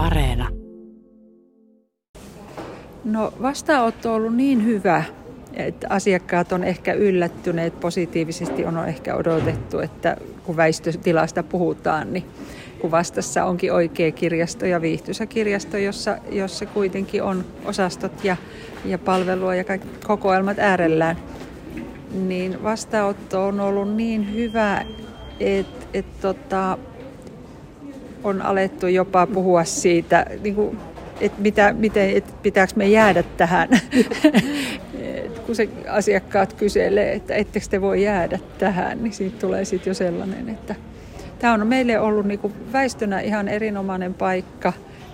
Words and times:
Areena. 0.00 0.48
No 3.04 3.32
vastaanotto 3.42 4.10
on 4.10 4.16
ollut 4.16 4.36
niin 4.36 4.64
hyvä, 4.64 5.04
että 5.54 5.86
asiakkaat 5.90 6.52
on 6.52 6.64
ehkä 6.64 6.92
yllättyneet 6.92 7.80
positiivisesti, 7.80 8.64
on 8.64 8.88
ehkä 8.88 9.14
odotettu, 9.14 9.78
että 9.78 10.16
kun 10.44 10.56
väistötilasta 10.56 11.42
puhutaan, 11.42 12.12
niin 12.12 12.24
kun 12.80 12.90
vastassa 12.90 13.44
onkin 13.44 13.72
oikea 13.72 14.12
kirjasto 14.12 14.66
ja 14.66 14.80
viihtyisä 14.80 15.26
kirjasto, 15.26 15.76
jossa, 15.76 16.18
jossa 16.30 16.66
kuitenkin 16.66 17.22
on 17.22 17.44
osastot 17.64 18.24
ja, 18.24 18.36
ja 18.84 18.98
palvelua 18.98 19.54
ja 19.54 19.64
kaikki 19.64 19.88
kokoelmat 20.06 20.58
äärellään, 20.58 21.16
niin 22.12 22.62
vastaanotto 22.62 23.46
on 23.46 23.60
ollut 23.60 23.94
niin 23.94 24.34
hyvä, 24.34 24.84
että 25.40 25.86
et 25.94 26.20
tota, 26.20 26.78
on 28.24 28.42
alettu 28.42 28.86
jopa 28.86 29.26
puhua 29.26 29.64
siitä, 29.64 30.26
niin 30.42 30.54
kuin, 30.54 30.78
että 31.20 31.42
mitä, 31.42 31.72
miten, 31.72 32.10
että 32.10 32.32
pitääkö 32.42 32.72
me 32.76 32.88
jäädä 32.88 33.22
tähän. 33.36 33.68
kun 35.46 35.56
se 35.56 35.68
asiakkaat 35.88 36.52
kyselee, 36.52 37.12
että 37.12 37.34
ettekö 37.34 37.66
te 37.70 37.80
voi 37.80 38.02
jäädä 38.02 38.38
tähän, 38.58 39.02
niin 39.02 39.12
siitä 39.12 39.38
tulee 39.38 39.64
sitten 39.64 39.90
jo 39.90 39.94
sellainen, 39.94 40.48
että 40.48 40.74
tämä 41.38 41.52
on 41.52 41.66
meille 41.66 42.00
ollut 42.00 42.26
niin 42.26 42.38
kuin 42.38 42.52
väistönä 42.72 43.20
ihan 43.20 43.48
erinomainen 43.48 44.14
paikka 44.14 44.72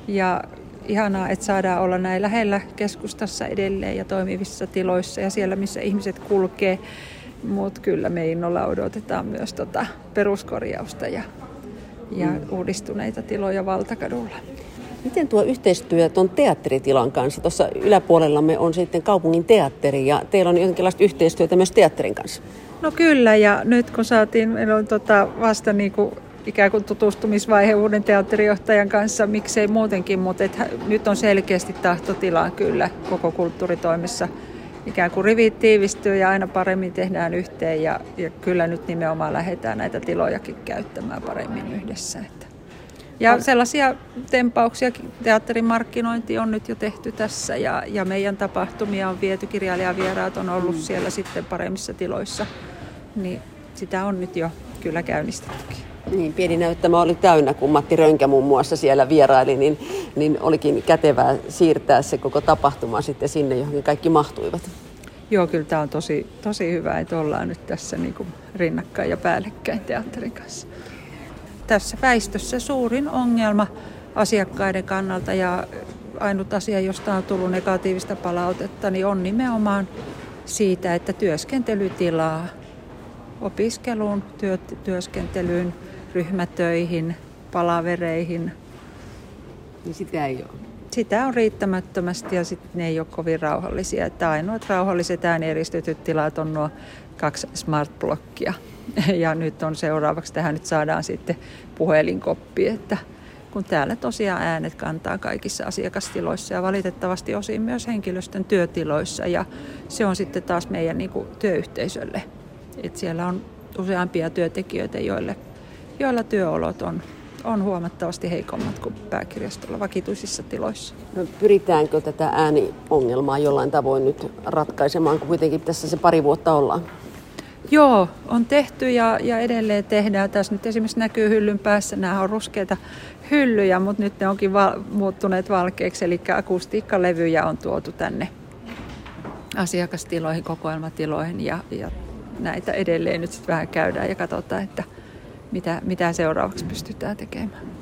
ja 0.09 0.45
ihanaa, 0.89 1.29
että 1.29 1.45
saadaan 1.45 1.83
olla 1.83 1.99
näin 1.99 2.23
lähellä 2.23 2.61
keskustassa 2.77 3.47
edelleen 3.47 3.97
ja 3.97 4.05
toimivissa 4.05 4.67
tiloissa 4.67 5.21
ja 5.21 5.31
siellä, 5.31 5.57
missä 5.57 5.81
ihmiset 5.81 6.19
kulkee. 6.19 6.79
Mutta 7.49 7.81
kyllä 7.81 8.09
me 8.09 8.31
innolla 8.31 8.67
odotetaan 8.67 9.27
myös 9.27 9.53
tota 9.53 9.87
peruskorjausta 10.15 11.09
ja, 11.09 11.23
ja 12.11 12.27
mm. 12.27 12.41
uudistuneita 12.51 13.23
tiloja 13.23 13.67
Valtakadulla. 13.67 14.37
Miten 15.05 15.29
tuo 15.29 15.43
yhteistyö 15.43 16.09
tuon 16.09 16.29
teatteritilan 16.29 17.13
kanssa? 17.13 17.41
Tuossa 17.41 17.69
yläpuolellamme 17.75 18.59
on 18.59 18.75
sitten 18.75 19.03
kaupungin 19.03 19.45
teatteri 19.45 20.07
ja 20.07 20.23
teillä 20.31 20.49
on 20.49 20.59
jonkinlaista 20.59 21.05
yhteistyötä 21.05 21.57
myös 21.57 21.71
teatterin 21.71 22.15
kanssa. 22.15 22.43
No 22.83 22.91
kyllä 22.91 23.37
ja 23.37 23.61
nyt 23.65 23.91
kun 23.91 24.05
saatiin, 24.05 24.49
meillä 24.49 24.77
on 24.77 24.87
tota 24.87 25.29
vasta 25.41 25.73
niin 25.73 25.93
kuin 25.93 26.11
ikään 26.47 26.71
kuin 26.71 26.85
tutustumisvaihe 26.85 27.75
uuden 27.75 28.05
teatterijohtajan 28.05 28.89
kanssa, 28.89 29.27
miksei 29.27 29.69
muutenkin, 29.69 30.19
mutta 30.19 30.45
et, 30.45 30.59
nyt 30.87 31.09
on 31.09 31.17
selkeästi 31.17 31.73
tahtotilaa 31.73 32.51
kyllä 32.51 32.91
koko 33.11 33.31
kulttuuritoimessa. 33.33 34.29
Ikään 34.87 35.11
kuin 35.11 35.25
rivit 35.25 35.59
tiivistyy 35.59 36.17
ja 36.17 36.29
aina 36.29 36.47
paremmin 36.47 36.93
tehdään 36.93 37.35
yhteen 37.35 37.83
ja, 37.83 38.01
ja 38.17 38.31
kyllä 38.31 38.67
nyt 38.67 38.89
nimenomaan 38.89 39.33
lähdetään 39.33 39.79
näitä 39.79 40.01
tilojakin 40.01 40.57
käyttämään 40.65 41.23
paremmin 41.23 41.73
yhdessä. 41.73 42.19
Että. 42.19 42.47
Ja 43.21 43.41
sellaisia 43.41 43.95
tempauksia, 44.31 44.91
teatterin 45.23 45.65
markkinointi 45.65 46.39
on 46.39 46.51
nyt 46.51 46.69
jo 46.69 46.75
tehty 46.75 47.13
tässä 47.13 47.57
ja, 47.57 47.83
ja 47.87 48.05
meidän 48.05 48.37
tapahtumia 48.37 49.09
on 49.09 49.21
viety, 49.21 49.47
kirjailijavieraat 49.47 50.37
on 50.37 50.49
ollut 50.49 50.75
mm. 50.77 50.81
siellä 50.81 51.11
sitten 51.11 51.45
paremmissa 51.45 51.95
tiloissa, 51.95 52.47
niin 53.17 53.41
sitä 53.75 54.05
on 54.05 54.21
nyt 54.21 54.37
jo 54.37 54.51
kyllä 54.81 55.03
käynnistettykin. 55.03 55.96
Niin, 56.11 56.33
pieni 56.33 56.57
näyttämä 56.57 57.01
oli 57.01 57.15
täynnä, 57.15 57.55
kun 57.55 57.71
Matti 57.71 57.97
Rönkä 57.97 58.27
muun 58.27 58.45
muassa 58.45 58.77
siellä 58.77 59.09
vieraili, 59.09 59.57
niin, 59.57 59.79
niin 60.17 60.39
olikin 60.41 60.83
kätevää 60.83 61.37
siirtää 61.49 62.03
se 62.03 62.19
koko 62.19 62.41
tapahtuma 62.41 63.01
sitten 63.01 63.29
sinne, 63.29 63.57
johon 63.57 63.83
kaikki 63.83 64.09
mahtuivat. 64.09 64.63
Joo, 65.31 65.47
kyllä 65.47 65.65
tämä 65.65 65.83
on 65.83 65.89
tosi, 65.89 66.27
tosi 66.43 66.73
hyvä, 66.73 66.99
että 66.99 67.19
ollaan 67.19 67.49
nyt 67.49 67.67
tässä 67.67 67.97
niin 67.97 68.15
kuin 68.15 68.29
rinnakkain 68.55 69.11
ja 69.11 69.17
päällekkäin 69.17 69.81
teatterin 69.81 70.33
kanssa. 70.33 70.67
Tässä 71.67 71.97
väistössä 72.03 72.59
suurin 72.59 73.09
ongelma 73.09 73.67
asiakkaiden 74.15 74.85
kannalta 74.85 75.35
ja 75.35 75.67
ainut 76.21 76.55
asia, 76.55 76.81
josta 76.81 77.15
on 77.15 77.23
tullut 77.23 77.51
negatiivista 77.51 78.17
palautetta, 78.17 78.91
niin 78.91 79.07
on 79.07 79.23
nimenomaan 79.23 79.89
siitä, 80.45 80.95
että 80.95 81.13
työskentelytilaa 81.13 82.47
opiskeluun, 83.41 84.23
työ, 84.39 84.59
työskentelyyn, 84.85 85.75
ryhmätöihin, 86.17 87.17
palavereihin. 87.53 88.53
Niin 89.85 89.95
sitä 89.95 90.27
ei 90.27 90.37
ole? 90.37 90.61
Sitä 90.91 91.27
on 91.27 91.35
riittämättömästi 91.35 92.37
ja 92.37 92.45
sitten 92.45 92.71
ne 92.75 92.87
ei 92.87 93.01
ole 93.01 93.07
kovin 93.11 93.41
rauhallisia. 93.41 94.07
Että 94.07 94.31
ainoat 94.31 94.67
rauhalliset 94.69 95.25
äänieristetyt 95.25 96.05
tilat 96.05 96.39
on 96.39 96.55
nuo 96.55 96.71
kaksi 97.17 97.47
smart-blokkia. 97.55 98.53
Ja 99.15 99.35
nyt 99.35 99.63
on 99.63 99.77
seuraavaksi 99.77 100.33
tähän 100.33 100.55
nyt 100.55 100.67
saadaan 100.67 101.05
sitten 101.05 101.37
puhelinkoppi, 101.75 102.69
että 102.69 102.97
kun 103.51 103.65
täällä 103.65 103.97
tosiaan 103.97 104.43
äänet 104.43 104.75
kantaa 104.75 105.19
kaikissa 105.19 105.65
asiakastiloissa 105.65 106.55
ja 106.55 106.63
valitettavasti 106.63 107.35
osin 107.35 107.63
myös 107.63 107.87
henkilöstön 107.87 108.45
työtiloissa 108.45 109.27
ja 109.27 109.45
se 109.89 110.07
on 110.07 110.17
sitten 110.17 110.43
taas 110.43 110.71
meidän 110.71 110.99
niin 110.99 111.11
kuin, 111.11 111.27
työyhteisölle. 111.39 112.23
Et 112.83 112.97
siellä 112.97 113.27
on 113.27 113.45
useampia 113.79 114.31
työntekijöitä, 114.31 114.99
joille, 114.99 115.37
joilla 115.99 116.23
työolot 116.23 116.83
on, 116.83 117.03
on 117.45 117.63
huomattavasti 117.63 118.31
heikommat 118.31 118.79
kuin 118.79 118.95
pääkirjastolla 119.11 119.81
vakituisissa 119.81 120.43
tiloissa. 120.43 120.95
No, 121.17 121.27
pyritäänkö 121.41 122.01
tätä 122.01 122.29
ääniongelmaa 122.33 123.39
jollain 123.39 123.71
tavoin 123.71 124.05
nyt 124.05 124.33
ratkaisemaan, 124.45 125.19
kun 125.19 125.29
kuitenkin 125.29 125.61
tässä 125.61 125.89
se 125.89 125.97
pari 125.97 126.23
vuotta 126.23 126.53
ollaan? 126.53 126.83
Joo, 127.71 128.09
on 128.29 128.45
tehty 128.45 128.91
ja, 128.91 129.19
ja 129.23 129.39
edelleen 129.39 129.85
tehdään. 129.85 130.31
Tässä 130.31 130.53
nyt 130.53 130.67
esimerkiksi 130.67 130.99
näkyy 130.99 131.29
hyllyn 131.29 131.59
päässä, 131.59 131.97
nämä 131.97 132.21
on 132.21 132.31
ruskeita 132.31 132.77
hyllyjä, 133.31 133.79
mutta 133.79 134.03
nyt 134.03 134.21
ne 134.21 134.29
onkin 134.29 134.53
val- 134.53 134.81
muuttuneet 134.93 135.51
valkeiksi, 135.51 136.05
eli 136.05 136.21
akustiikkalevyjä 136.37 137.45
on 137.45 137.59
tuotu 137.59 137.93
tänne 137.93 138.29
asiakastiloihin, 139.57 140.45
kokoelmatiloihin 140.45 141.41
ja, 141.41 141.59
ja 141.71 141.91
näitä 142.39 142.73
edelleen 142.73 143.21
nyt 143.21 143.33
sitten 143.33 143.53
vähän 143.53 143.69
käydään 143.69 144.09
ja 144.09 144.15
katsotaan, 144.15 144.63
että 144.63 144.85
mitä, 145.57 145.81
mitä 145.85 146.13
seuraavaksi 146.13 146.65
pystytään 146.65 147.17
tekemään. 147.17 147.76